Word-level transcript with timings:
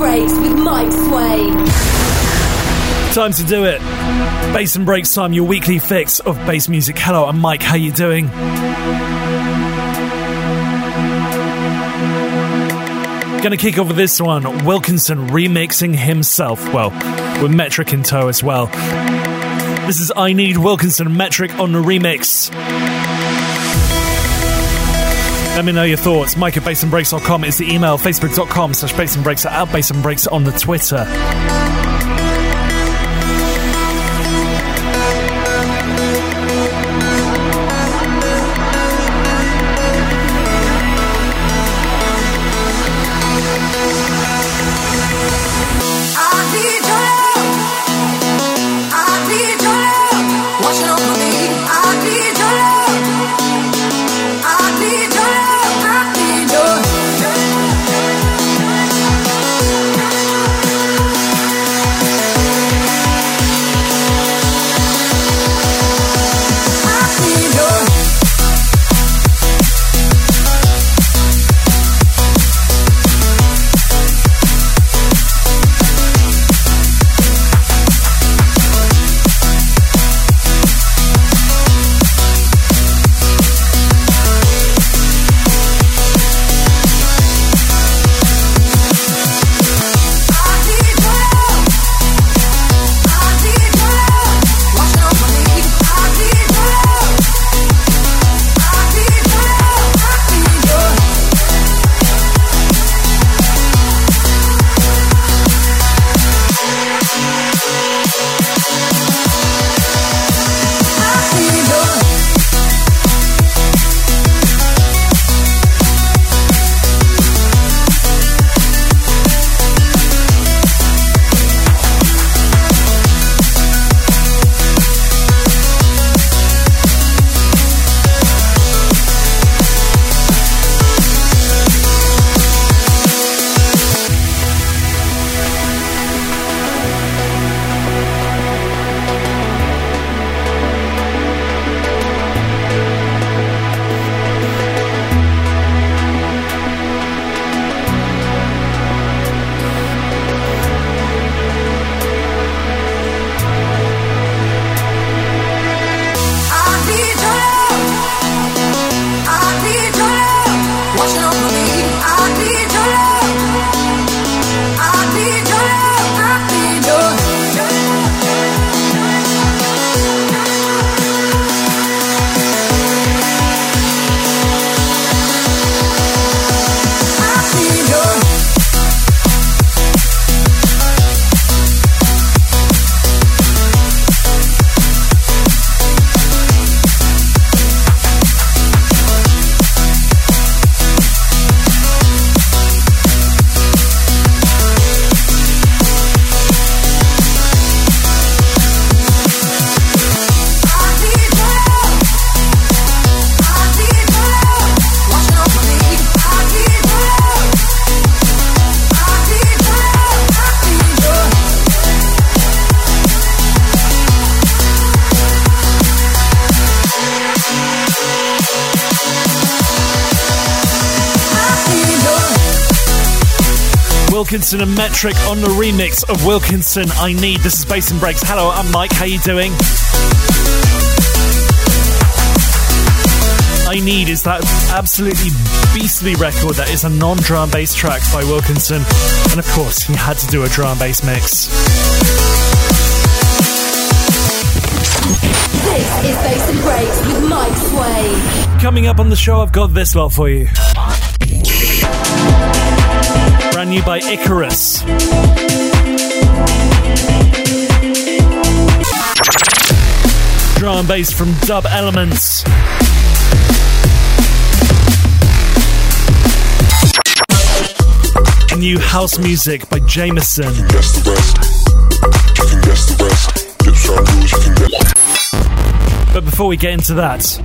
Breaks 0.00 0.32
with 0.38 0.58
Mike 0.58 0.90
Sway. 0.90 1.50
Time 3.12 3.34
to 3.34 3.44
do 3.44 3.64
it. 3.64 3.80
Bass 4.54 4.74
and 4.74 4.86
Breaks 4.86 5.12
time, 5.12 5.34
your 5.34 5.44
weekly 5.44 5.78
fix 5.78 6.20
of 6.20 6.36
bass 6.46 6.70
music. 6.70 6.96
Hello, 6.98 7.26
I'm 7.26 7.38
Mike. 7.38 7.62
How 7.62 7.74
are 7.74 7.76
you 7.76 7.92
doing? 7.92 8.28
Gonna 13.42 13.58
kick 13.58 13.78
off 13.78 13.88
with 13.88 13.98
this 13.98 14.18
one. 14.22 14.64
Wilkinson 14.64 15.28
remixing 15.28 15.94
himself. 15.94 16.64
Well, 16.72 16.88
with 17.42 17.52
Metric 17.52 17.92
in 17.92 18.02
tow 18.02 18.28
as 18.28 18.42
well. 18.42 18.68
This 19.86 20.00
is 20.00 20.10
I 20.16 20.32
Need 20.32 20.56
Wilkinson 20.56 21.14
Metric 21.14 21.58
on 21.58 21.72
the 21.72 21.82
remix. 21.82 22.50
Let 25.60 25.66
me 25.66 25.72
know 25.72 25.82
your 25.82 25.98
thoughts. 25.98 26.38
Mike 26.38 26.56
at 26.56 26.62
bassandbreaks.com 26.62 27.44
is 27.44 27.58
the 27.58 27.70
email. 27.70 27.98
Facebook.com 27.98 28.72
slash 28.72 28.94
bassandbreaks 28.94 29.44
at 29.44 29.68
bassandbreaks 29.68 30.26
on 30.32 30.42
the 30.42 30.52
Twitter. 30.52 31.04
Wilkinson 224.50 224.68
and 224.68 224.76
Metric 224.76 225.14
on 225.28 225.40
the 225.40 225.46
remix 225.46 226.02
of 226.10 226.26
Wilkinson 226.26 226.86
I 226.96 227.12
Need. 227.12 227.38
This 227.38 227.60
is 227.60 227.64
Bass 227.64 227.92
and 227.92 228.00
Breaks. 228.00 228.20
Hello, 228.24 228.50
I'm 228.50 228.68
Mike. 228.72 228.90
How 228.90 229.04
you 229.04 229.20
doing? 229.20 229.52
I 233.68 233.78
Need 233.84 234.08
is 234.08 234.24
that 234.24 234.42
absolutely 234.74 235.30
beastly 235.72 236.16
record 236.16 236.56
that 236.56 236.68
is 236.68 236.82
a 236.82 236.88
non-drum 236.88 237.50
bass 237.50 237.76
track 237.76 238.02
by 238.12 238.24
Wilkinson. 238.24 238.82
And 239.30 239.38
of 239.38 239.46
course, 239.54 239.82
he 239.84 239.94
had 239.94 240.18
to 240.18 240.26
do 240.26 240.42
a 240.42 240.48
drum 240.48 240.76
bass 240.80 241.04
mix. 241.04 241.46
This 245.62 245.90
is 246.10 246.16
Bass 246.26 246.50
and 246.50 246.60
Breaks 246.66 246.98
with 247.06 247.30
Mike 247.30 247.56
Sway. 247.70 248.58
Coming 248.60 248.88
up 248.88 248.98
on 248.98 249.10
the 249.10 249.16
show, 249.16 249.42
I've 249.42 249.52
got 249.52 249.68
this 249.74 249.94
lot 249.94 250.12
for 250.12 250.28
you. 250.28 250.48
Brand 253.70 253.84
new 253.84 253.86
by 253.86 253.98
Icarus. 253.98 254.80
Drum 260.58 260.78
and 260.78 260.88
bass 260.88 261.12
from 261.12 261.32
Dub 261.46 261.66
Elements. 261.66 262.44
New 268.58 268.78
house 268.80 269.18
music 269.18 269.68
by 269.70 269.78
Jameson. 269.86 270.52
But 276.12 276.24
before 276.24 276.48
we 276.48 276.56
get 276.56 276.72
into 276.72 276.94
that, 276.94 277.40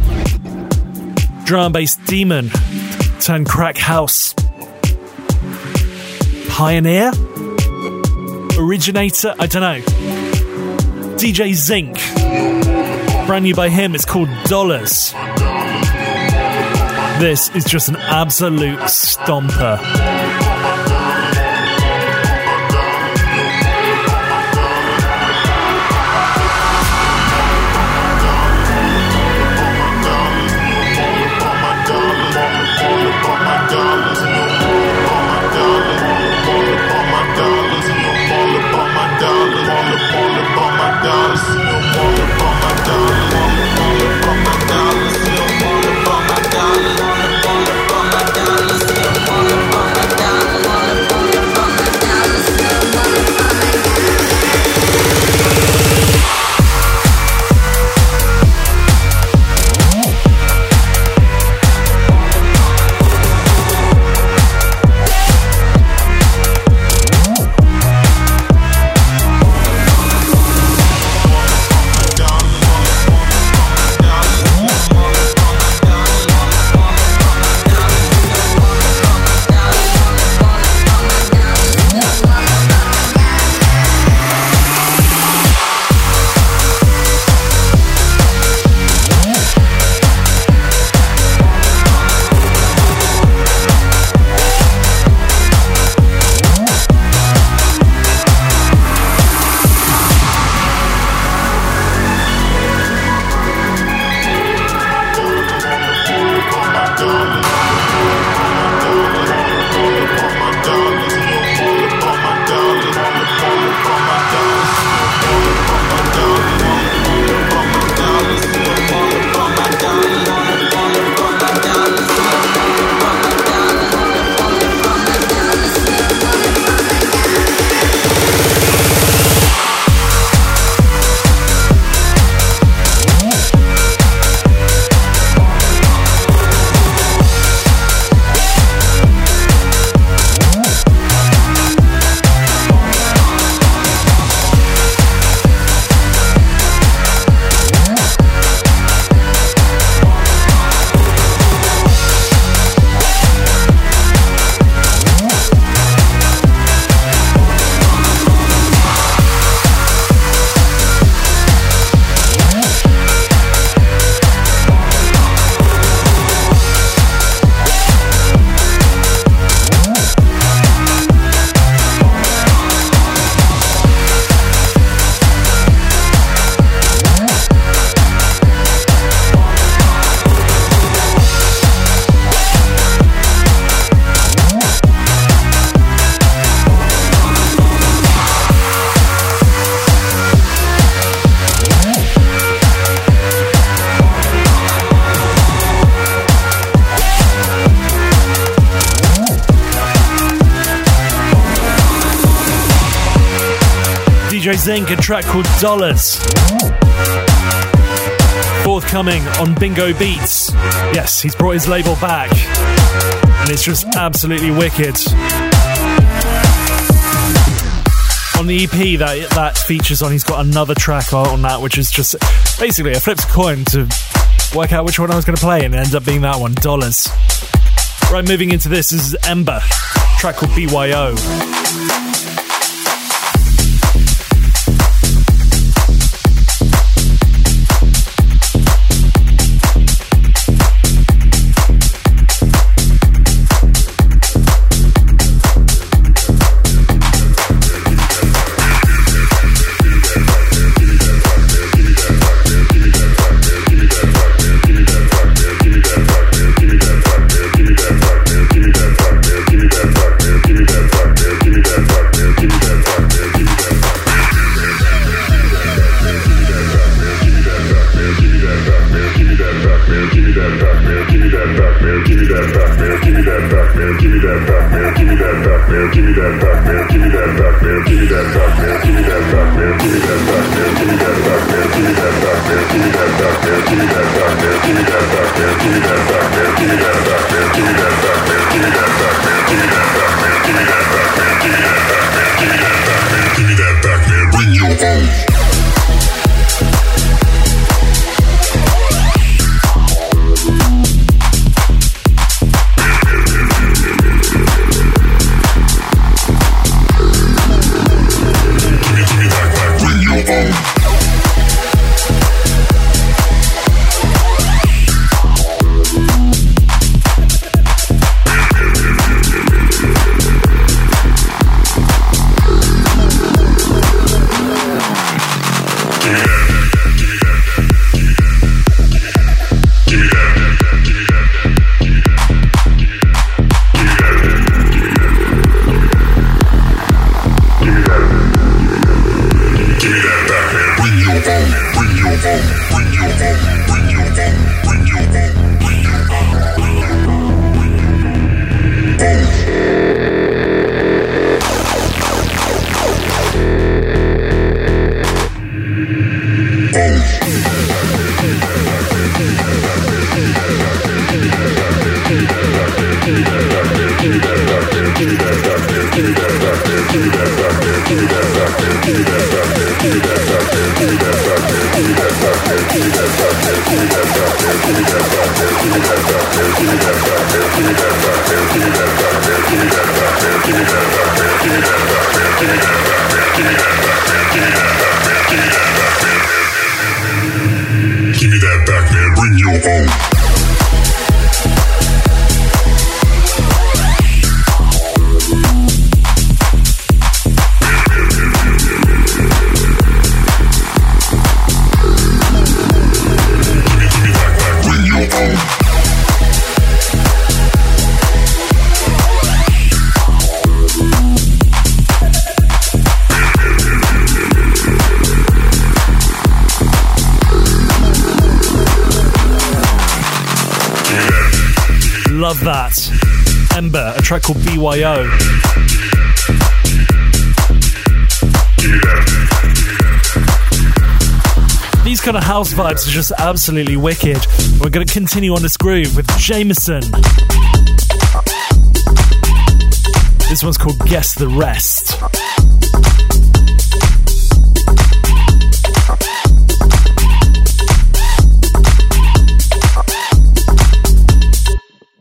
drum 1.45 1.65
and 1.65 1.73
bass 1.73 1.95
demon 2.07 2.49
turn 3.19 3.45
crack 3.45 3.77
house 3.77 4.34
pioneer, 6.55 7.11
originator, 8.57 9.35
I 9.37 9.45
don't 9.45 9.61
know. 9.61 9.81
DJ 11.17 11.53
Zinc, 11.53 11.97
brand 13.27 13.43
new 13.43 13.53
by 13.53 13.67
him, 13.67 13.93
it's 13.93 14.05
called 14.05 14.29
Dollars. 14.45 15.11
This 17.19 17.53
is 17.53 17.65
just 17.65 17.89
an 17.89 17.97
absolute 17.97 18.79
stomper. 18.79 20.14
Track 205.05 205.23
called 205.25 205.45
Dollars. 205.59 206.15
Forthcoming 208.63 209.21
on 209.37 209.53
Bingo 209.53 209.93
Beats. 209.99 210.51
Yes, 210.95 211.21
he's 211.21 211.35
brought 211.35 211.51
his 211.51 211.67
label 211.67 211.93
back, 211.97 212.31
and 212.31 213.51
it's 213.51 213.63
just 213.63 213.85
absolutely 213.95 214.49
wicked. 214.49 214.97
On 218.39 218.47
the 218.47 218.63
EP 218.63 218.97
that 218.97 219.29
that 219.35 219.55
features 219.59 220.01
on, 220.01 220.11
he's 220.11 220.23
got 220.23 220.43
another 220.43 220.73
track 220.73 221.13
on 221.13 221.43
that, 221.43 221.61
which 221.61 221.77
is 221.77 221.91
just 221.91 222.15
basically 222.59 222.93
a 222.93 222.99
flipped 222.99 223.27
coin 223.27 223.63
to 223.65 223.87
work 224.55 224.73
out 224.73 224.85
which 224.85 224.97
one 224.97 225.11
I 225.11 225.15
was 225.15 225.23
going 225.23 225.35
to 225.37 225.41
play, 225.41 225.65
and 225.65 225.75
it 225.75 225.77
ended 225.77 225.93
up 225.93 226.03
being 226.03 226.21
that 226.21 226.39
one, 226.39 226.55
Dollars. 226.55 227.07
Right, 228.11 228.27
moving 228.27 228.51
into 228.51 228.69
this 228.69 228.91
is 228.91 229.15
Ember, 229.27 229.59
track 230.17 230.37
called 230.37 230.55
BYO. 230.55 231.15
House 432.35 432.53
vibes 432.53 432.85
are 432.85 432.91
just 432.91 433.13
absolutely 433.17 433.77
wicked. 433.77 434.17
We're 434.59 434.69
going 434.69 434.85
to 434.85 434.93
continue 434.93 435.33
on 435.35 435.41
this 435.41 435.55
groove 435.55 435.95
with 435.95 436.05
Jameson. 436.17 436.81
This 440.27 440.43
one's 440.43 440.57
called 440.57 440.77
Guess 440.85 441.15
the 441.15 441.29
Rest. 441.29 441.97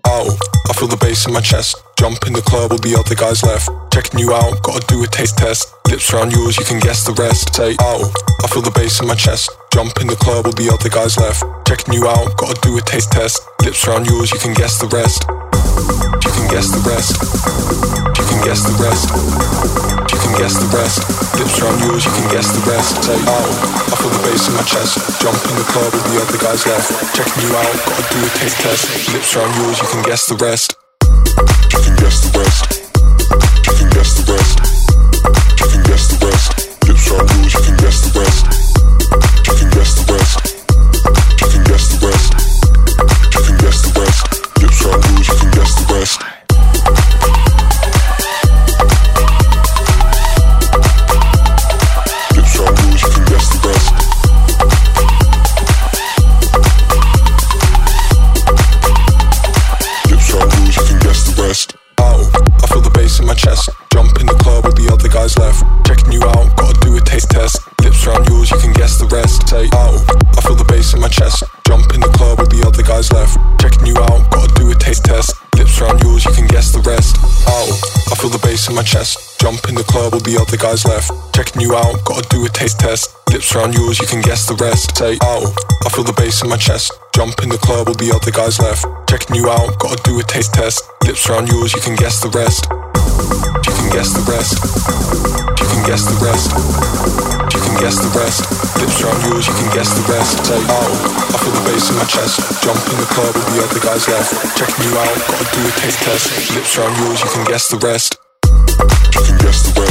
Oh, 0.04 0.36
I 0.68 0.72
feel 0.72 0.88
the 0.88 0.98
bass 1.00 1.28
in 1.28 1.32
my 1.32 1.42
chest. 1.42 1.76
Jump 2.04 2.20
in 2.28 2.36
the 2.36 2.44
club, 2.44 2.68
all 2.68 2.76
the 2.84 2.92
other 3.00 3.16
guys 3.16 3.40
left. 3.48 3.72
Checking 3.88 4.20
you 4.20 4.36
out, 4.36 4.60
gotta 4.60 4.84
do 4.92 5.00
a 5.00 5.08
taste 5.08 5.40
test. 5.40 5.72
Lips 5.88 6.12
around 6.12 6.36
yours, 6.36 6.60
you 6.60 6.64
can 6.68 6.76
guess 6.76 7.00
the 7.00 7.16
rest. 7.16 7.56
Say, 7.56 7.80
oh, 7.80 8.04
I 8.44 8.46
feel 8.52 8.60
the 8.60 8.68
bass 8.76 9.00
in 9.00 9.08
my 9.08 9.16
chest. 9.16 9.48
Jump 9.72 9.96
in 10.04 10.12
the 10.12 10.18
club, 10.20 10.44
all 10.44 10.52
the 10.52 10.68
other 10.68 10.92
guys 10.92 11.16
left. 11.16 11.40
Checking 11.64 11.96
you 11.96 12.04
out, 12.04 12.28
gotta 12.36 12.60
do 12.60 12.76
a 12.76 12.84
taste 12.84 13.08
test. 13.08 13.40
Lips 13.64 13.88
around 13.88 14.04
yours, 14.04 14.28
you 14.36 14.36
can 14.36 14.52
guess 14.52 14.76
the 14.76 14.84
rest. 14.92 15.24
You 16.20 16.28
can 16.28 16.44
guess 16.52 16.68
the 16.76 16.84
rest. 16.84 17.16
You 18.20 18.24
can 18.28 18.40
guess 18.44 18.60
the 18.68 18.76
rest. 18.84 19.08
You 20.12 20.18
can 20.20 20.32
guess 20.36 20.60
the 20.60 20.68
rest. 20.76 21.00
Lips 21.40 21.56
around 21.56 21.80
yours, 21.88 22.04
you 22.04 22.12
can 22.20 22.28
guess 22.28 22.52
the 22.52 22.60
rest. 22.68 23.00
Say, 23.00 23.16
oh, 23.16 23.48
I 23.88 23.96
feel 23.96 24.12
the 24.12 24.20
bass 24.28 24.44
in 24.44 24.52
my 24.60 24.66
chest. 24.68 25.00
Jump 25.24 25.40
in 25.40 25.56
the 25.56 25.64
club, 25.72 25.88
all 25.88 26.04
the 26.04 26.20
other 26.20 26.36
guys 26.36 26.68
left. 26.68 27.16
Checking 27.16 27.48
you 27.48 27.52
out, 27.56 27.72
gotta 27.88 28.04
do 28.12 28.20
a 28.20 28.30
taste 28.36 28.60
test. 28.60 28.92
Lips 29.08 29.32
around 29.40 29.56
yours, 29.56 29.80
you 29.80 29.88
can 29.88 30.04
guess 30.04 30.28
the 30.28 30.36
rest. 30.36 30.83
Guess 32.04 32.20
the 32.20 32.38
rest. 32.38 32.82
You 33.66 33.72
can 33.78 33.90
guess 33.92 34.12
the 34.18 34.23
my 78.74 78.82
chest. 78.82 79.38
Jump 79.40 79.68
in 79.68 79.74
the 79.74 79.84
club, 79.84 80.14
all 80.14 80.20
the 80.20 80.34
other 80.34 80.56
guys 80.56 80.84
left. 80.84 81.10
Checking 81.34 81.62
you 81.62 81.74
out, 81.76 82.02
gotta 82.04 82.26
do 82.28 82.44
a 82.44 82.48
taste 82.48 82.80
test. 82.80 83.14
Lips 83.30 83.54
around 83.54 83.74
yours, 83.74 83.98
you 84.00 84.06
can 84.06 84.20
guess 84.20 84.46
the 84.46 84.54
rest. 84.58 84.96
Say, 84.98 85.14
ow, 85.22 85.46
I 85.84 85.88
feel 85.94 86.02
the 86.02 86.12
bass 86.12 86.42
in 86.42 86.50
my 86.50 86.56
chest. 86.56 86.90
Jump 87.14 87.38
in 87.42 87.48
the 87.48 87.58
club, 87.58 87.86
all 87.86 87.94
the 87.94 88.10
other 88.10 88.34
guys 88.34 88.58
left. 88.58 88.82
Checking 89.06 89.36
you 89.36 89.46
out, 89.50 89.78
gotta 89.78 90.00
do 90.02 90.18
a 90.18 90.24
taste 90.26 90.54
test. 90.54 90.82
Lips 91.06 91.30
around 91.30 91.46
yours, 91.46 91.72
you 91.74 91.80
can 91.80 91.94
guess 91.94 92.18
the 92.18 92.30
rest. 92.34 92.66
You 93.62 93.72
can 93.78 93.88
guess 93.94 94.10
the 94.10 94.24
rest. 94.26 94.58
You 95.54 95.66
can 95.70 95.82
guess 95.86 96.02
the 96.10 96.18
rest. 96.18 96.50
You 97.54 97.60
can 97.62 97.74
guess 97.78 97.96
the 98.02 98.10
rest. 98.16 98.38
Lips 98.80 98.98
around 99.06 99.20
yours, 99.30 99.46
you 99.46 99.54
can 99.54 99.70
guess 99.70 99.90
the 99.94 100.04
rest. 100.10 100.34
Say, 100.50 100.58
ow, 100.58 100.90
I 101.30 101.36
feel 101.38 101.54
the 101.54 101.64
bass 101.70 101.84
in 101.90 101.96
my 102.00 102.06
chest. 102.10 102.42
Jump 102.64 102.82
in 102.90 102.98
the 102.98 103.08
club, 103.14 103.30
all 103.38 103.46
the 103.54 103.60
other 103.62 103.82
guys 103.82 104.02
left. 104.10 104.34
Checking 104.58 104.82
you 104.82 104.94
out, 104.98 105.18
gotta 105.30 105.46
do 105.54 105.60
a 105.62 105.72
taste 105.78 106.00
test. 106.02 106.26
Lips 106.58 106.74
around 106.74 106.94
yours, 107.06 107.22
you 107.22 107.30
can 107.30 107.44
guess 107.46 107.68
the 107.70 107.78
rest. 107.78 108.23
You 108.84 109.22
can 109.22 109.38
guess 109.38 109.62
the 109.62 109.80
rest. 109.80 109.83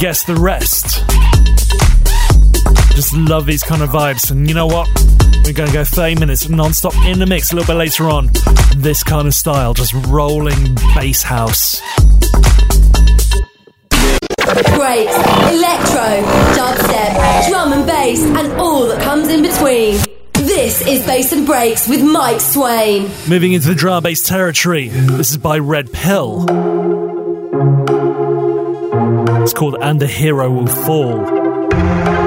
Guess 0.00 0.24
the 0.24 0.34
rest. 0.34 1.04
Just 2.96 3.12
love 3.14 3.44
these 3.44 3.62
kind 3.62 3.82
of 3.82 3.90
vibes, 3.90 4.30
and 4.30 4.48
you 4.48 4.54
know 4.54 4.66
what? 4.66 4.88
We're 5.44 5.52
going 5.52 5.68
to 5.68 5.74
go 5.74 5.84
30 5.84 6.18
minutes 6.18 6.48
non-stop 6.48 6.94
in 7.04 7.18
the 7.18 7.26
mix 7.26 7.52
a 7.52 7.56
little 7.56 7.74
bit 7.74 7.78
later 7.78 8.08
on. 8.08 8.30
This 8.76 9.04
kind 9.04 9.28
of 9.28 9.34
style, 9.34 9.74
just 9.74 9.92
rolling 10.08 10.74
bass 10.94 11.22
house. 11.22 11.82
Breaks, 14.46 15.14
electro, 15.52 16.24
dubstep, 16.56 17.48
drum 17.50 17.74
and 17.74 17.86
bass, 17.86 18.22
and 18.22 18.52
all 18.54 18.86
that 18.86 19.02
comes 19.02 19.28
in 19.28 19.42
between. 19.42 19.98
This 20.32 20.80
is 20.86 21.04
Bass 21.04 21.32
and 21.32 21.46
Breaks 21.46 21.86
with 21.86 22.02
Mike 22.02 22.40
Swain. 22.40 23.10
Moving 23.28 23.52
into 23.52 23.68
the 23.68 23.74
drum 23.74 24.02
bass 24.02 24.26
territory. 24.26 24.88
This 24.88 25.30
is 25.30 25.36
by 25.36 25.58
Red 25.58 25.92
Pill. 25.92 26.79
It's 29.50 29.58
called 29.58 29.78
And 29.80 30.00
a 30.00 30.06
Hero 30.06 30.48
Will 30.48 30.68
Fall. 30.68 32.19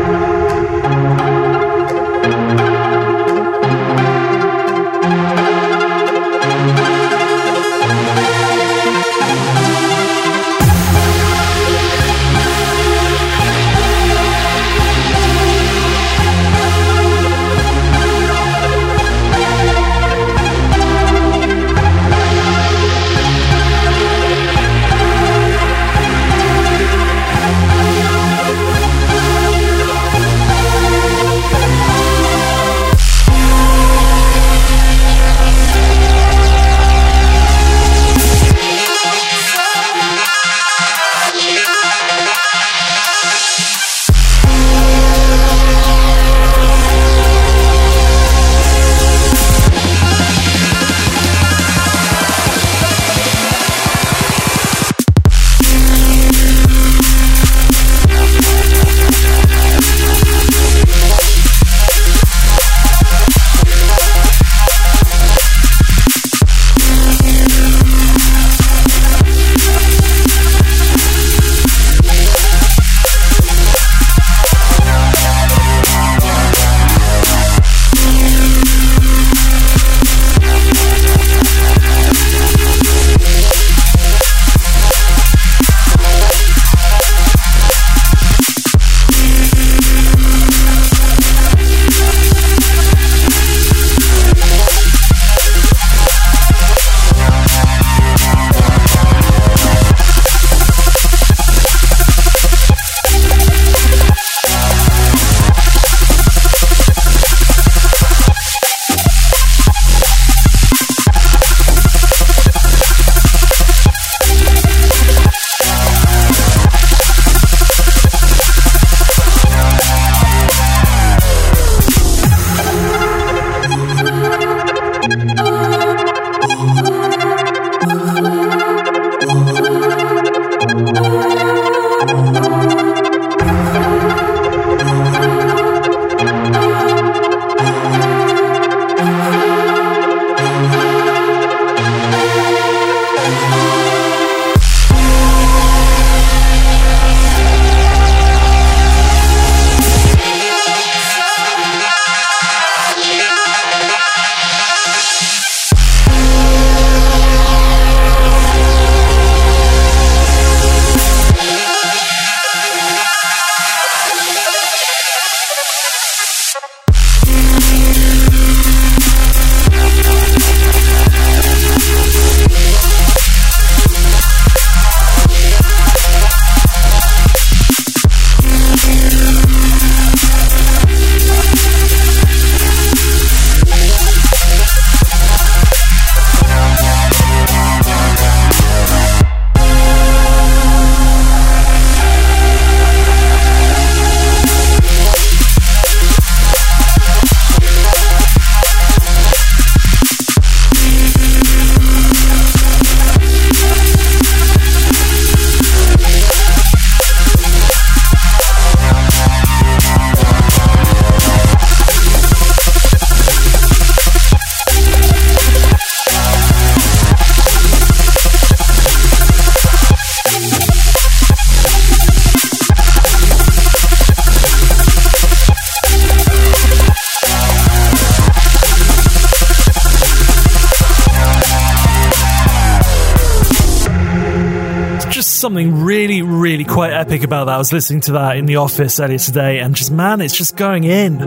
Epic 237.14 237.24
about 237.24 237.46
that. 237.46 237.54
I 237.54 237.58
was 237.60 237.72
listening 237.72 238.02
to 238.02 238.14
that 238.14 238.38
in 238.38 238.48
the 238.48 238.56
office 238.56 239.00
earlier 239.00 239.20
today, 239.20 239.60
and 239.60 239.76
just, 239.76 239.92
man, 239.92 240.20
it's 240.20 240.36
just 240.36 240.58
going 240.58 240.84
in. 240.84 241.20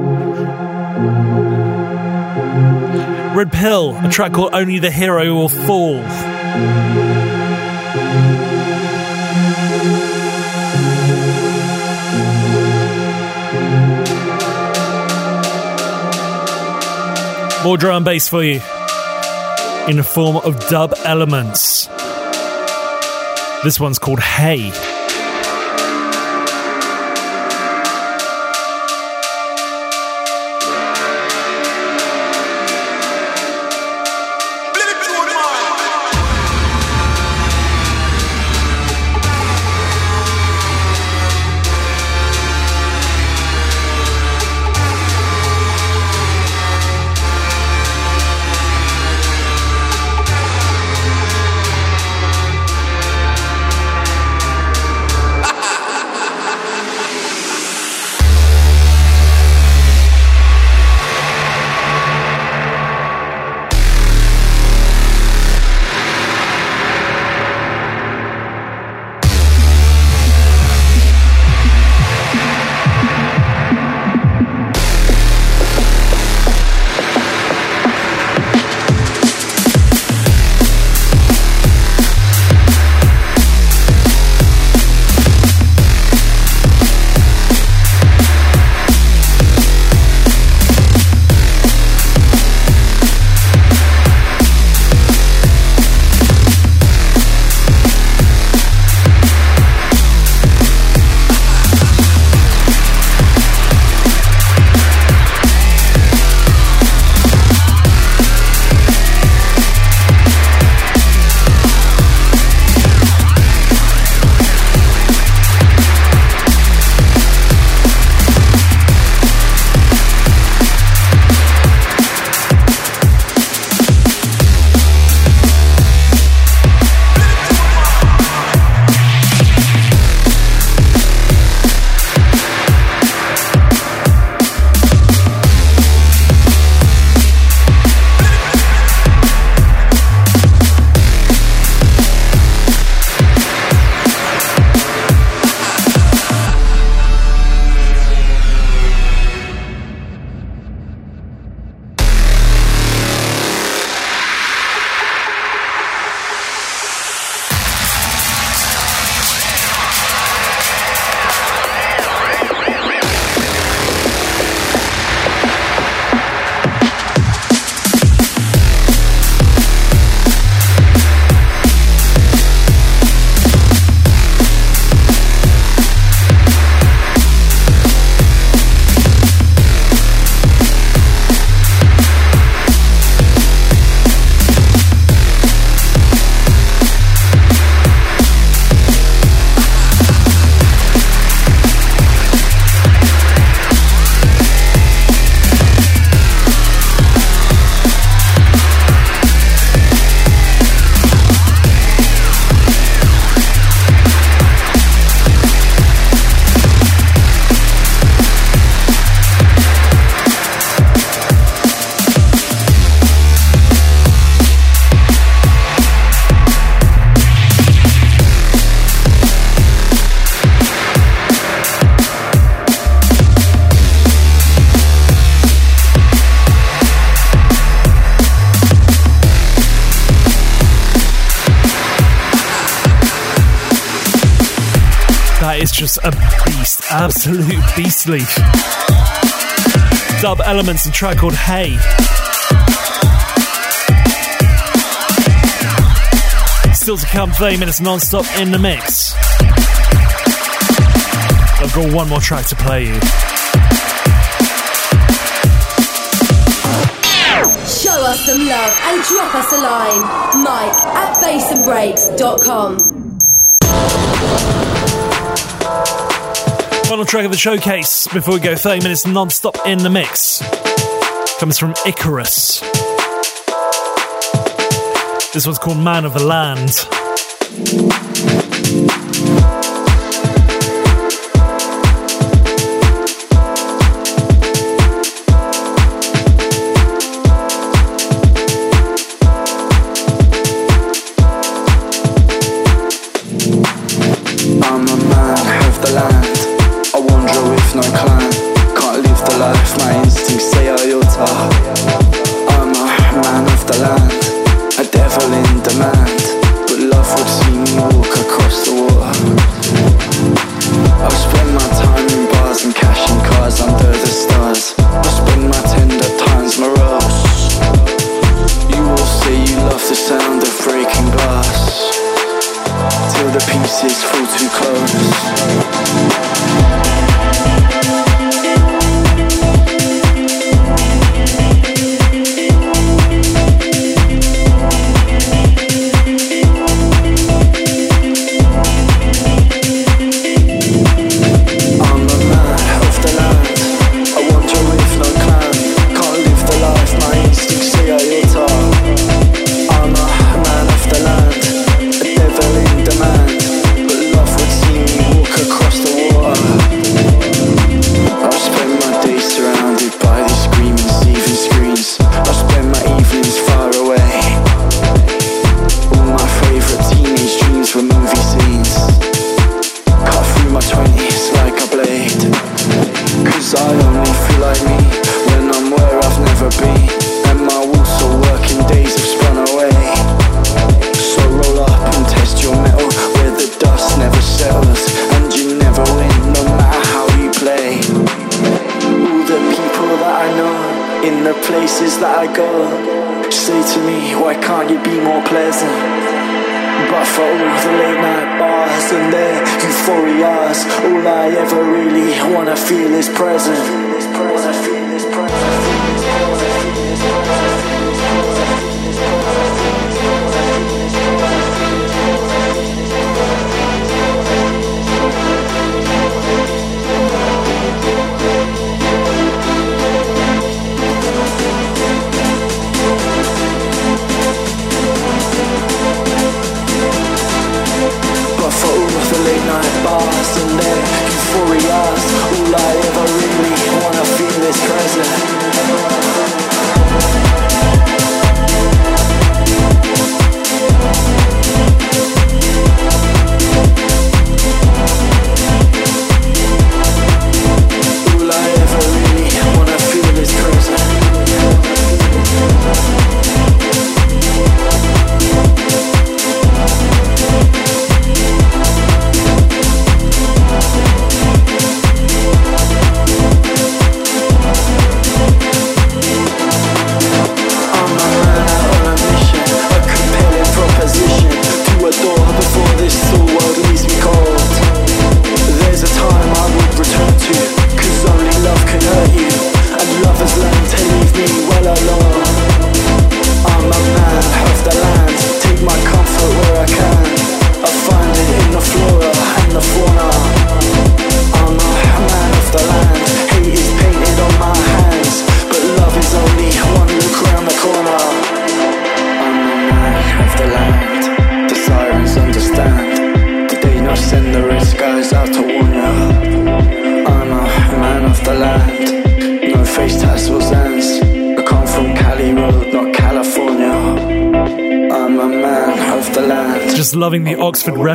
Red 3.36 3.52
Pill, 3.52 3.96
a 3.96 4.10
track 4.10 4.32
called 4.32 4.52
Only 4.52 4.80
the 4.80 4.90
Hero 4.90 5.32
Will 5.32 5.48
Fall. 5.48 6.02
More 17.62 17.76
drum 17.76 17.96
and 17.96 18.04
bass 18.04 18.28
for 18.28 18.42
you 18.42 18.60
in 19.88 19.98
the 19.98 20.04
form 20.04 20.38
of 20.38 20.68
dub 20.68 20.94
elements. 21.04 21.86
This 23.62 23.78
one's 23.78 24.00
called 24.00 24.18
Hey. 24.18 24.72
A 236.02 236.10
beast, 236.44 236.82
absolute 236.90 237.62
beastly. 237.76 238.20
Dub 240.20 240.40
elements 240.44 240.86
and 240.86 240.94
track 240.94 241.18
called 241.18 241.34
Hey. 241.34 241.76
Still 246.74 246.96
to 246.96 247.06
come, 247.06 247.30
30 247.30 247.58
minutes 247.58 247.80
non-stop 247.80 248.24
in 248.38 248.52
the 248.52 248.58
mix. 248.58 249.14
I've 251.58 251.72
got 251.74 251.92
one 251.92 252.08
more 252.08 252.20
track 252.20 252.46
to 252.46 252.56
play 252.56 252.86
you. 252.86 252.94
Show 257.66 257.98
us 258.06 258.24
some 258.24 258.46
love 258.46 258.80
and 258.84 259.02
drop 259.04 259.34
us 259.34 259.52
a 259.52 259.58
line. 259.60 260.42
Mike 260.42 260.76
at 260.96 261.16
bassandbreaks.com. 261.22 262.95
Final 266.96 267.04
track 267.04 267.24
of 267.26 267.30
the 267.30 267.36
showcase 267.36 268.06
before 268.06 268.32
we 268.32 268.40
go 268.40 268.56
30 268.56 268.82
minutes 268.82 269.06
non 269.06 269.28
stop 269.28 269.54
in 269.66 269.76
the 269.76 269.90
mix 269.90 270.40
comes 271.38 271.58
from 271.58 271.74
Icarus. 271.84 272.60
This 275.34 275.44
one's 275.44 275.58
called 275.58 275.76
Man 275.76 276.06
of 276.06 276.14
the 276.14 276.24
Land. 276.24 278.05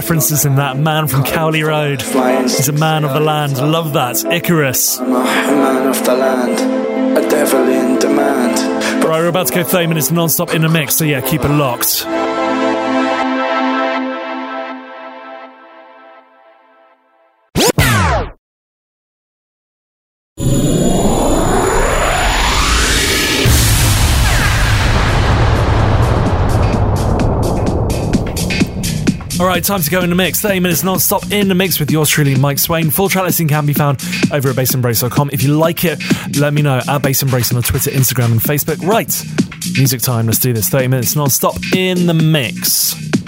References 0.02 0.46
in 0.46 0.56
that 0.56 0.78
man 0.78 1.06
from 1.06 1.24
Cowley 1.24 1.62
Road. 1.62 2.02
He's 2.02 2.68
a 2.68 2.72
man 2.72 3.04
of 3.04 3.14
the 3.14 3.20
land. 3.20 3.56
Love 3.60 3.94
that. 3.94 4.26
Icarus. 4.26 5.00
I'm 5.00 5.14
a 5.14 5.24
man 5.24 5.88
of 5.88 6.04
the 6.04 6.16
land, 6.16 7.18
a 7.20 7.30
devil 7.30 7.68
in 7.70 8.00
demand. 8.00 9.04
Right, 9.04 9.20
we're 9.20 9.28
about 9.28 9.46
to 9.48 9.54
go 9.54 9.64
30 9.64 9.86
minutes 9.86 10.10
non 10.10 10.28
stop 10.30 10.56
in 10.56 10.64
the 10.64 10.70
mix, 10.70 10.96
so 10.96 11.06
yeah, 11.06 11.22
keep 11.22 11.46
it 11.46 11.50
locked. 11.50 12.04
Right, 29.52 29.62
time 29.62 29.82
to 29.82 29.90
go 29.90 30.00
in 30.00 30.10
the 30.10 30.16
mix. 30.16 30.40
30 30.40 30.62
minutes 30.62 30.82
non-stop 30.82 31.30
in 31.30 31.50
the 31.50 31.56
mix 31.56 31.78
with 31.78 31.92
yours 31.92 32.08
truly, 32.08 32.36
Mike 32.36 32.58
Swain. 32.58 32.90
Full 32.90 33.10
track 33.10 33.26
listing 33.26 33.50
can 33.50 33.66
be 33.66 33.74
found 33.74 34.02
over 34.32 34.50
at 34.50 34.56
bassandbreaks.com. 34.56 35.32
If 35.34 35.44
you 35.44 35.58
like 35.58 35.84
it, 35.84 36.02
let 36.40 36.54
me 36.54 36.62
know 36.62 36.80
at 36.88 37.00
Bass 37.00 37.22
and 37.22 37.30
Breaks 37.30 37.54
on 37.54 37.62
Twitter, 37.62 37.92
Instagram, 37.92 38.32
and 38.32 38.40
Facebook. 38.40 38.82
Right, 38.88 39.14
music 39.78 40.00
time. 40.00 40.28
Let's 40.28 40.40
do 40.40 40.54
this. 40.54 40.70
30 40.70 40.88
minutes 40.88 41.18
non-stop 41.18 41.58
in 41.76 42.08
the 42.08 42.14
mix. 42.14 43.21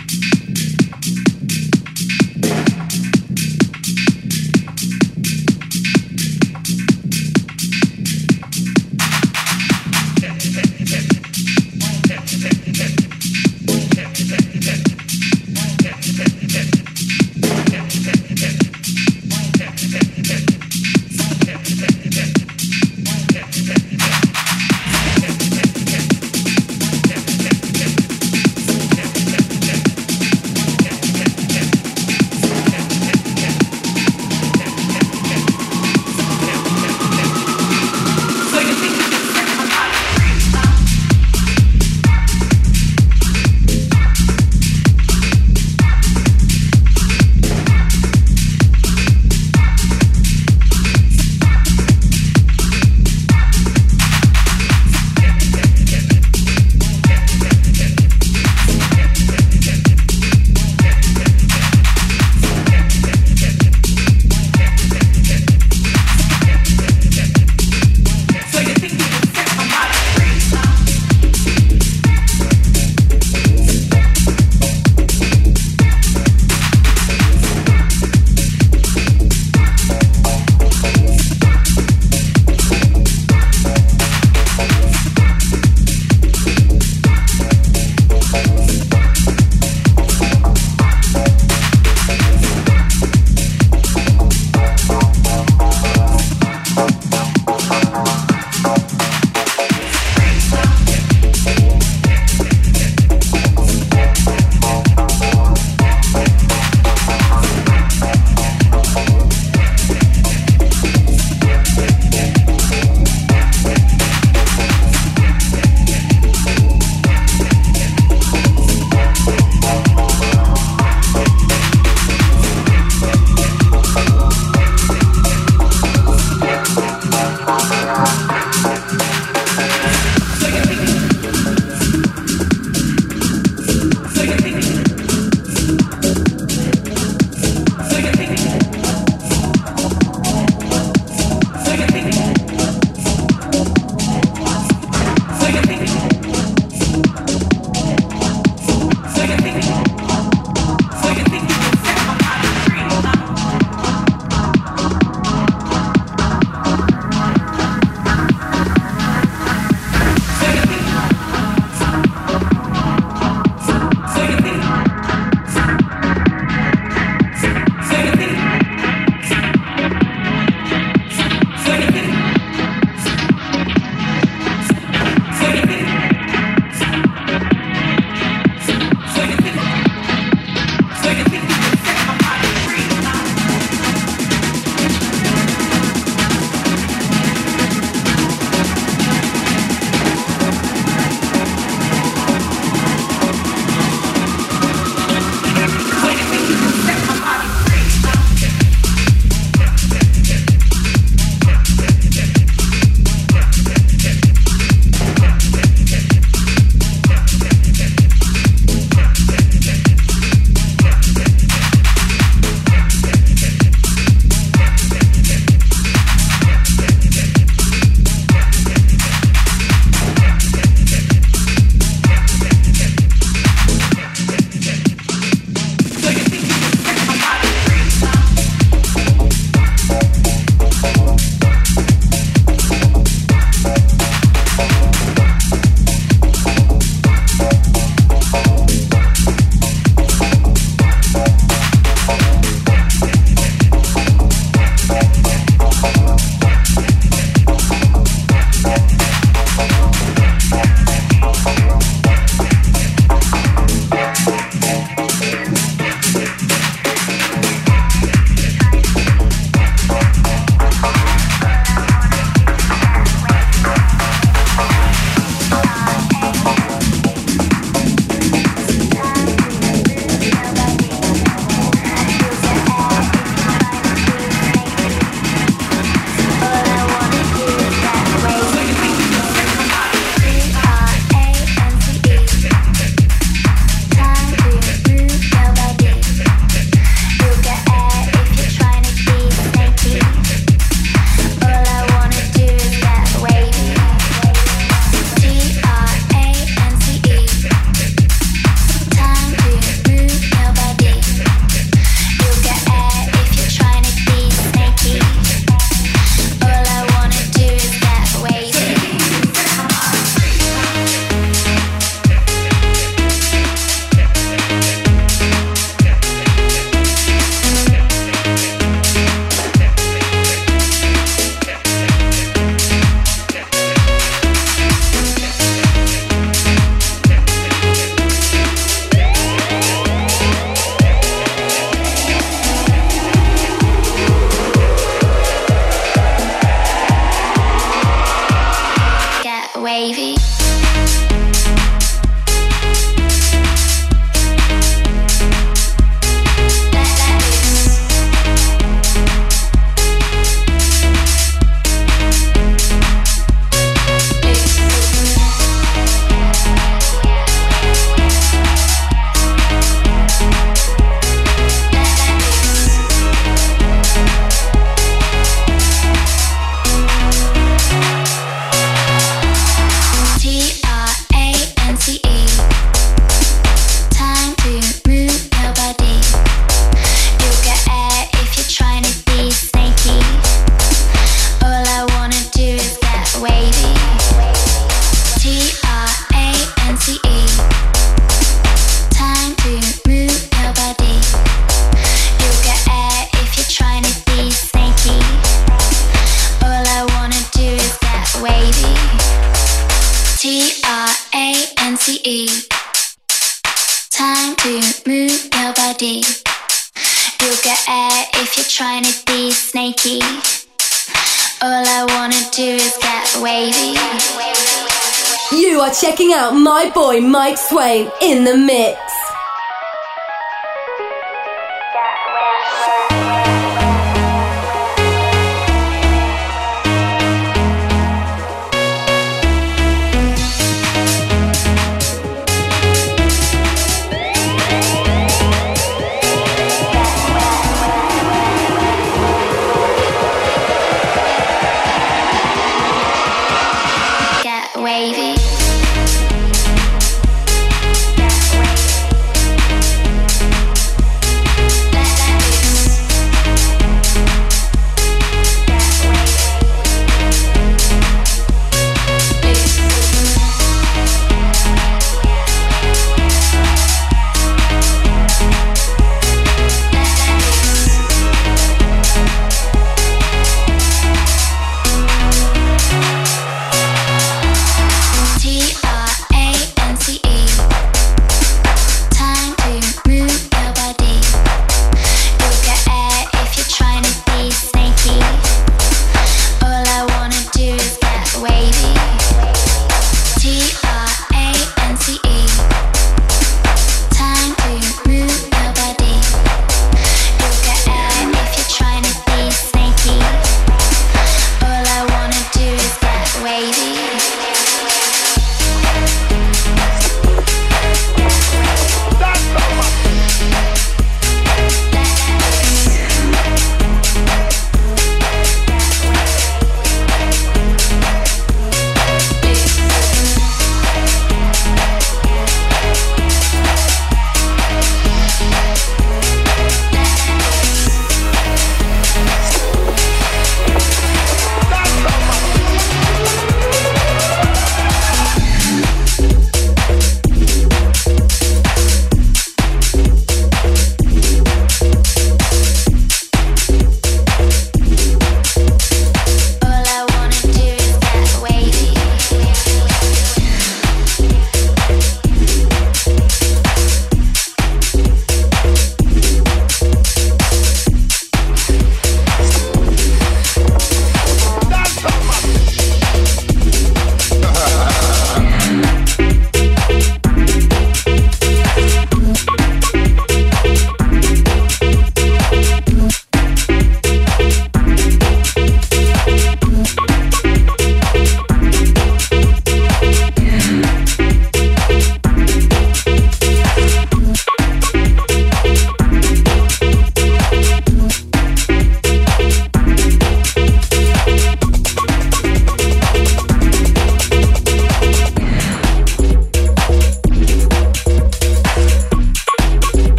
wavy. 339.64 340.43
Mike 417.00 417.38
Swain 417.38 417.90
in 418.02 418.24
the 418.24 418.38
mix. 418.38 418.93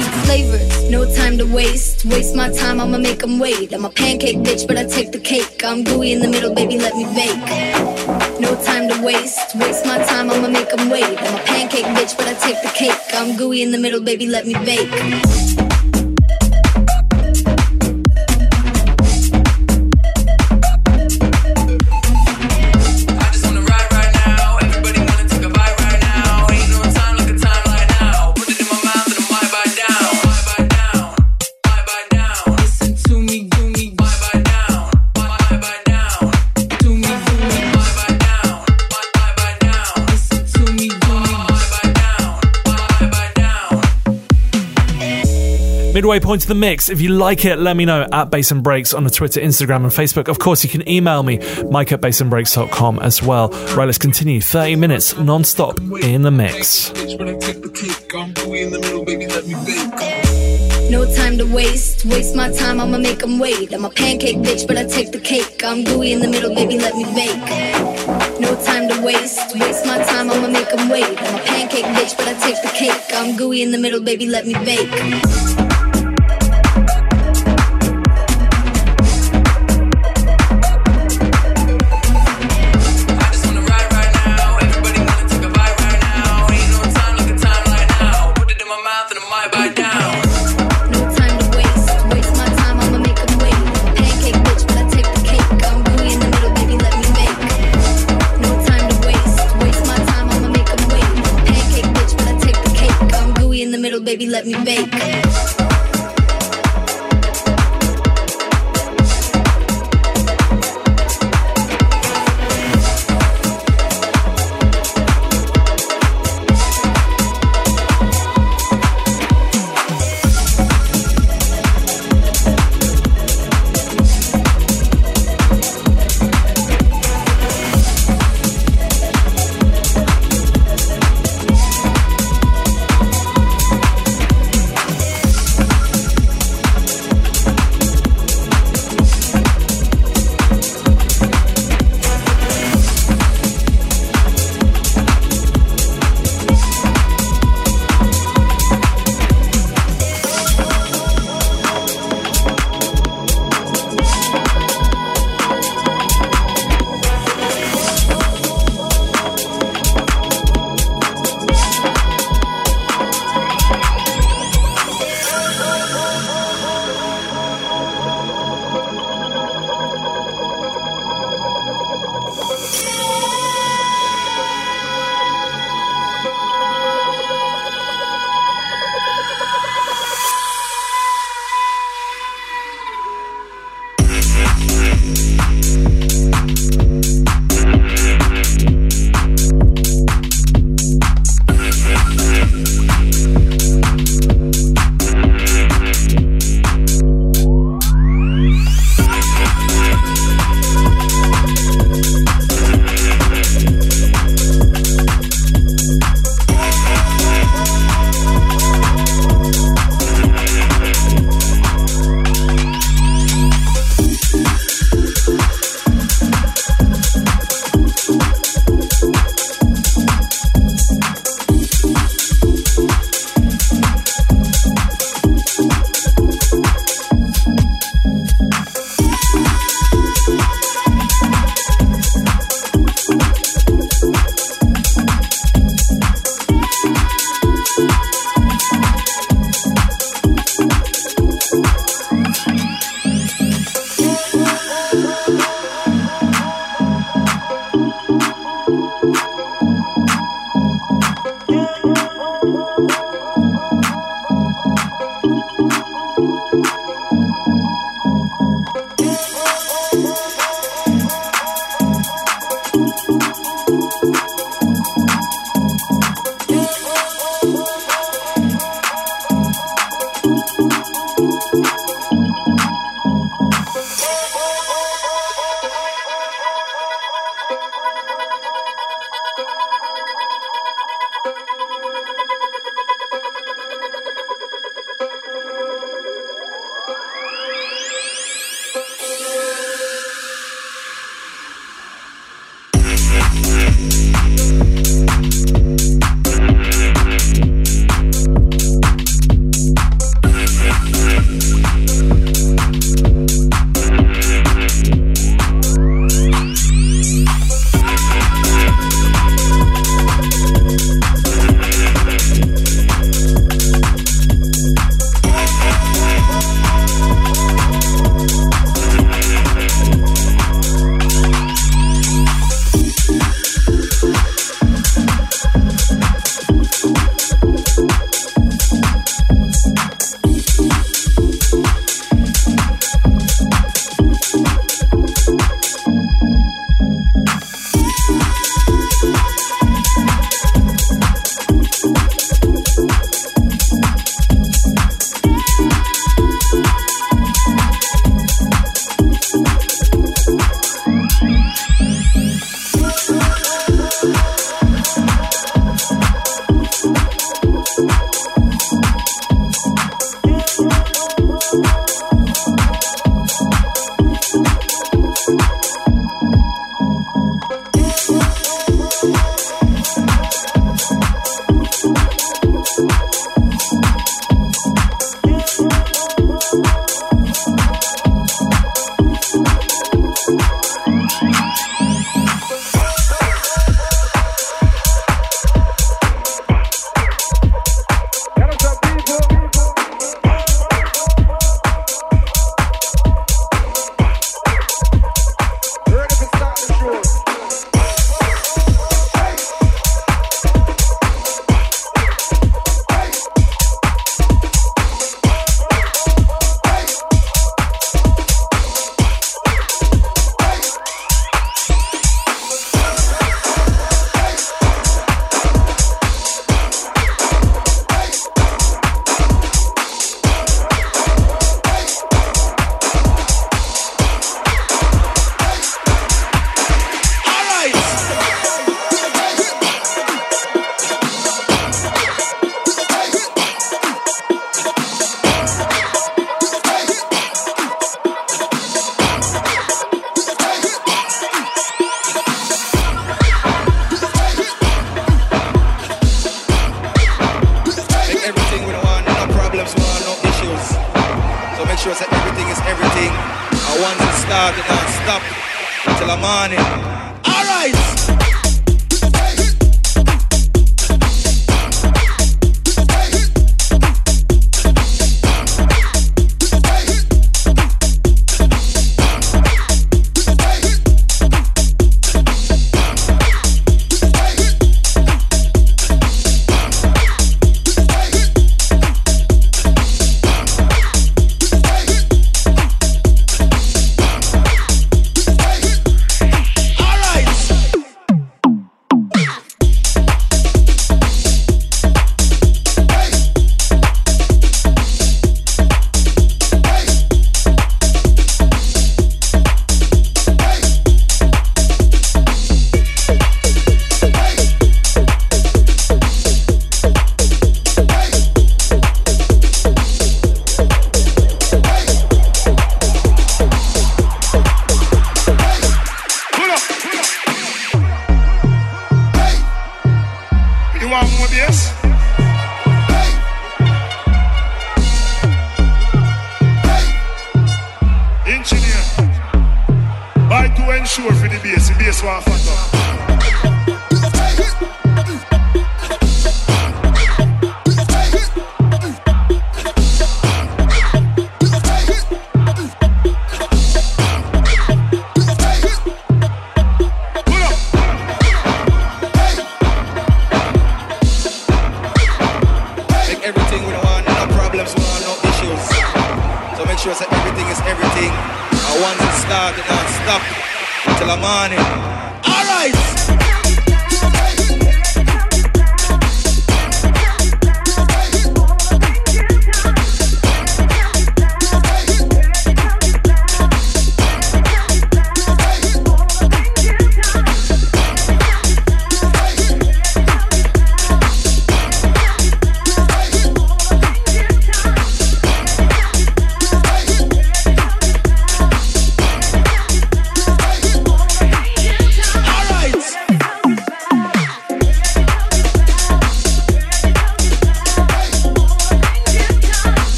Unique 0.00 0.24
flavors. 0.24 0.90
No 0.90 1.04
time 1.14 1.38
to 1.38 1.44
waste, 1.44 2.04
waste 2.04 2.34
my 2.34 2.50
time, 2.50 2.80
I'ma 2.80 2.98
make 2.98 3.20
them 3.20 3.38
wait. 3.38 3.72
I'm 3.72 3.84
a 3.84 3.90
pancake 3.90 4.38
bitch, 4.38 4.66
but 4.66 4.76
I 4.76 4.84
take 4.84 5.12
the 5.12 5.18
cake. 5.18 5.62
I'm 5.64 5.84
gooey 5.84 6.12
in 6.12 6.20
the 6.20 6.28
middle, 6.28 6.54
baby, 6.54 6.78
let 6.78 6.94
me 6.94 7.04
bake. 7.14 8.40
No 8.40 8.54
time 8.64 8.88
to 8.88 9.02
waste, 9.02 9.54
waste 9.56 9.84
my 9.86 9.98
time, 9.98 10.30
I'ma 10.30 10.48
make 10.48 10.70
them 10.70 10.90
wait. 10.90 11.04
I'm 11.04 11.34
a 11.34 11.44
pancake 11.44 11.86
bitch, 11.96 12.16
but 12.16 12.26
I 12.28 12.34
take 12.34 12.60
the 12.62 12.72
cake. 12.74 12.98
I'm 13.12 13.36
gooey 13.36 13.62
in 13.62 13.70
the 13.70 13.78
middle, 13.78 14.00
baby, 14.00 14.26
let 14.26 14.46
me 14.46 14.54
bake. 14.54 15.59
Midway 46.00 46.18
point 46.18 46.40
of 46.40 46.48
the 46.48 46.54
mix. 46.54 46.88
If 46.88 47.02
you 47.02 47.10
like 47.10 47.44
it, 47.44 47.58
let 47.58 47.76
me 47.76 47.84
know 47.84 48.08
at 48.10 48.30
Bass 48.30 48.50
and 48.50 48.62
Breaks 48.62 48.94
on 48.94 49.04
the 49.04 49.10
Twitter, 49.10 49.38
Instagram, 49.38 49.82
and 49.84 49.92
Facebook. 49.92 50.28
Of 50.28 50.38
course, 50.38 50.64
you 50.64 50.70
can 50.70 50.88
email 50.88 51.22
me, 51.22 51.36
mike 51.70 51.92
at 51.92 52.00
bassandbreaks.com 52.00 53.00
as 53.00 53.22
well. 53.22 53.50
Right, 53.76 53.84
let's 53.84 53.98
continue. 53.98 54.40
30 54.40 54.76
minutes 54.76 55.18
non 55.18 55.44
stop 55.44 55.78
in 55.78 56.22
the 56.22 56.30
mix. 56.30 56.88
No 60.90 61.04
time 61.14 61.36
to 61.36 61.44
waste, 61.44 62.06
waste 62.06 62.34
my 62.34 62.50
time, 62.50 62.80
I'ma 62.80 62.96
make 62.96 63.18
them 63.18 63.38
wait. 63.38 63.74
I'm 63.74 63.84
a 63.84 63.90
pancake 63.90 64.38
bitch, 64.38 64.66
but 64.66 64.78
I 64.78 64.84
take 64.84 65.12
the 65.12 65.20
cake. 65.20 65.62
I'm 65.62 65.84
gooey 65.84 66.12
in 66.12 66.20
the 66.20 66.28
middle, 66.28 66.54
baby, 66.54 66.78
let 66.78 66.96
me 66.96 67.04
bake. 67.04 68.40
No 68.40 68.56
time 68.64 68.88
to 68.88 69.02
waste, 69.04 69.54
waste 69.54 69.84
my 69.84 69.98
time, 69.98 70.30
I'ma 70.30 70.48
make 70.48 70.70
them 70.70 70.88
wait. 70.88 71.04
I'm 71.04 71.34
a 71.34 71.44
pancake 71.44 71.84
bitch, 71.84 72.16
but 72.16 72.26
I 72.26 72.32
take 72.40 72.62
the 72.62 72.72
cake. 72.74 73.04
I'm 73.12 73.36
gooey 73.36 73.60
in 73.60 73.70
the 73.70 73.78
middle, 73.78 74.00
baby, 74.00 74.24
let 74.24 74.46
me 74.46 74.54
bake. 74.54 75.69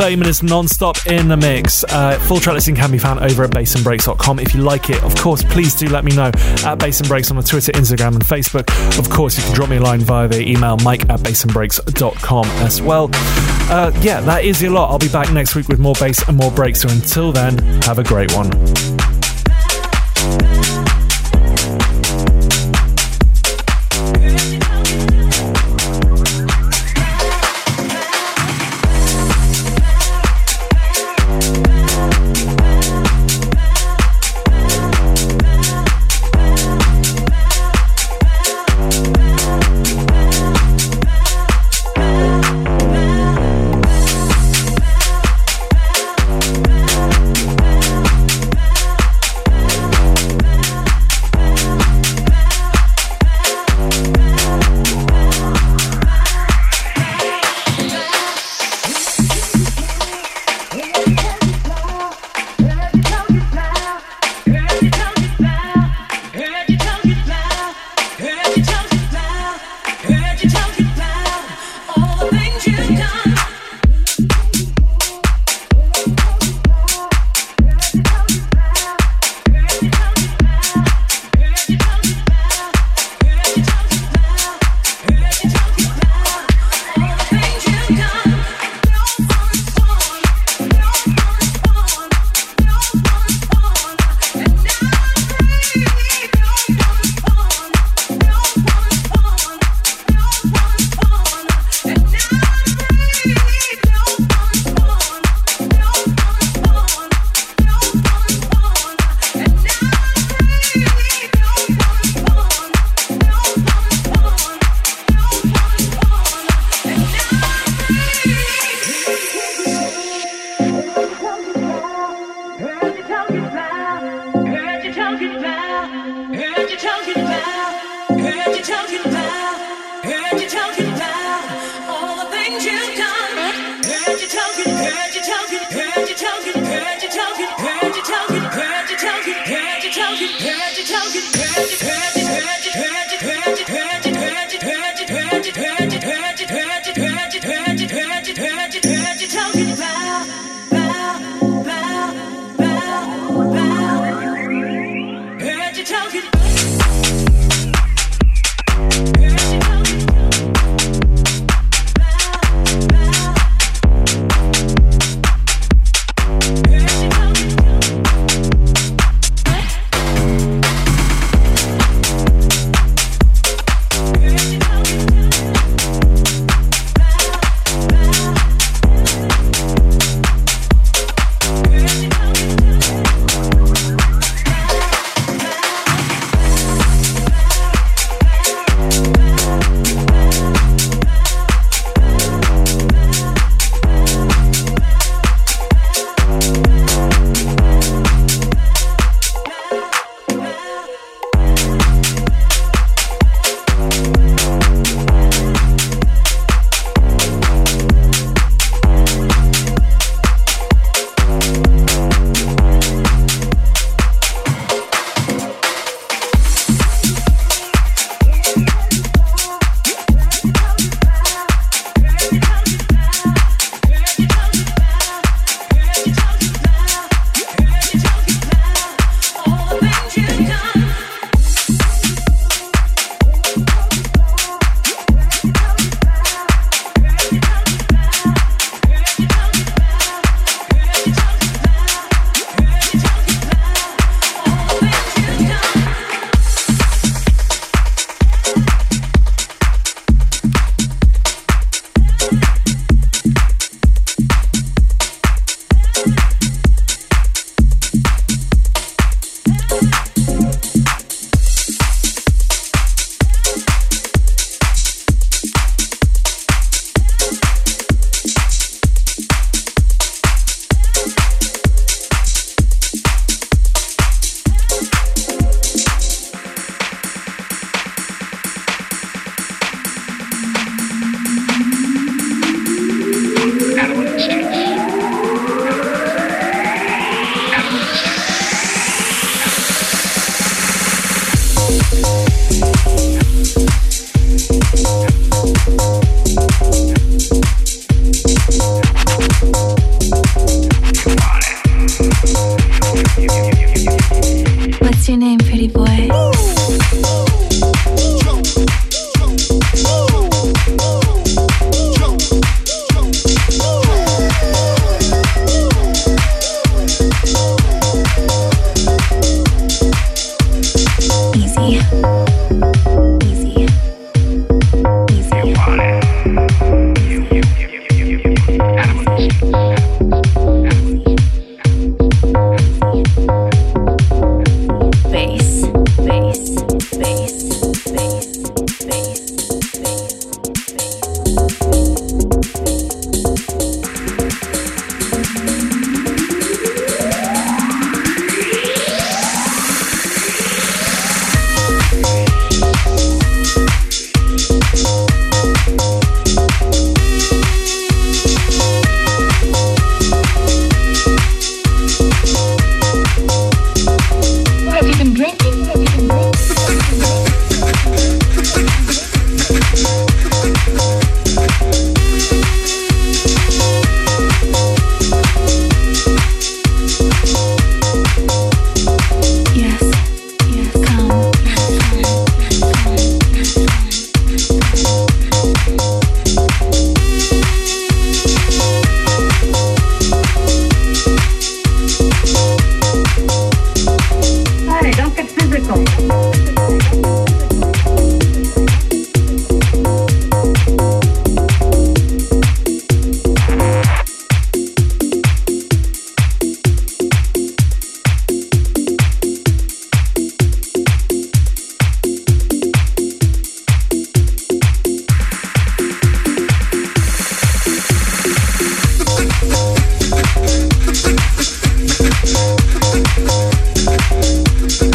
30 0.00 0.16
minutes 0.16 0.42
non-stop 0.42 0.96
in 1.08 1.28
the 1.28 1.36
mix. 1.36 1.84
Uh, 1.84 2.18
full 2.20 2.40
track 2.40 2.54
listing 2.54 2.74
can 2.74 2.90
be 2.90 2.96
found 2.96 3.20
over 3.20 3.44
at 3.44 3.50
bassandbreaks.com. 3.50 4.38
If 4.38 4.54
you 4.54 4.62
like 4.62 4.88
it, 4.88 5.02
of 5.04 5.14
course, 5.16 5.44
please 5.44 5.74
do 5.74 5.90
let 5.90 6.06
me 6.06 6.16
know 6.16 6.30
at 6.64 6.76
Bass 6.76 7.00
and 7.00 7.08
Breaks 7.08 7.30
on 7.30 7.36
the 7.36 7.42
Twitter, 7.42 7.70
Instagram, 7.72 8.14
and 8.14 8.24
Facebook. 8.24 8.66
Of 8.98 9.10
course, 9.10 9.36
you 9.36 9.44
can 9.44 9.52
drop 9.52 9.68
me 9.68 9.76
a 9.76 9.80
line 9.82 10.00
via 10.00 10.26
the 10.26 10.40
email 10.40 10.78
mike 10.78 11.02
at 11.10 11.20
bassandbreaks.com 11.20 12.46
as 12.64 12.80
well. 12.80 13.10
Uh, 13.12 13.92
yeah, 14.00 14.22
that 14.22 14.42
is 14.42 14.62
a 14.62 14.70
lot. 14.70 14.90
I'll 14.90 14.98
be 14.98 15.08
back 15.08 15.30
next 15.34 15.54
week 15.54 15.68
with 15.68 15.78
more 15.78 15.94
bass 16.00 16.26
and 16.26 16.34
more 16.38 16.50
breaks. 16.50 16.80
So 16.80 16.88
until 16.88 17.30
then, 17.30 17.58
have 17.82 17.98
a 17.98 18.02
great 18.02 18.34
one. 18.34 18.50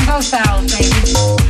Go 0.06 0.22
south, 0.22 0.68
baby. 0.72 1.45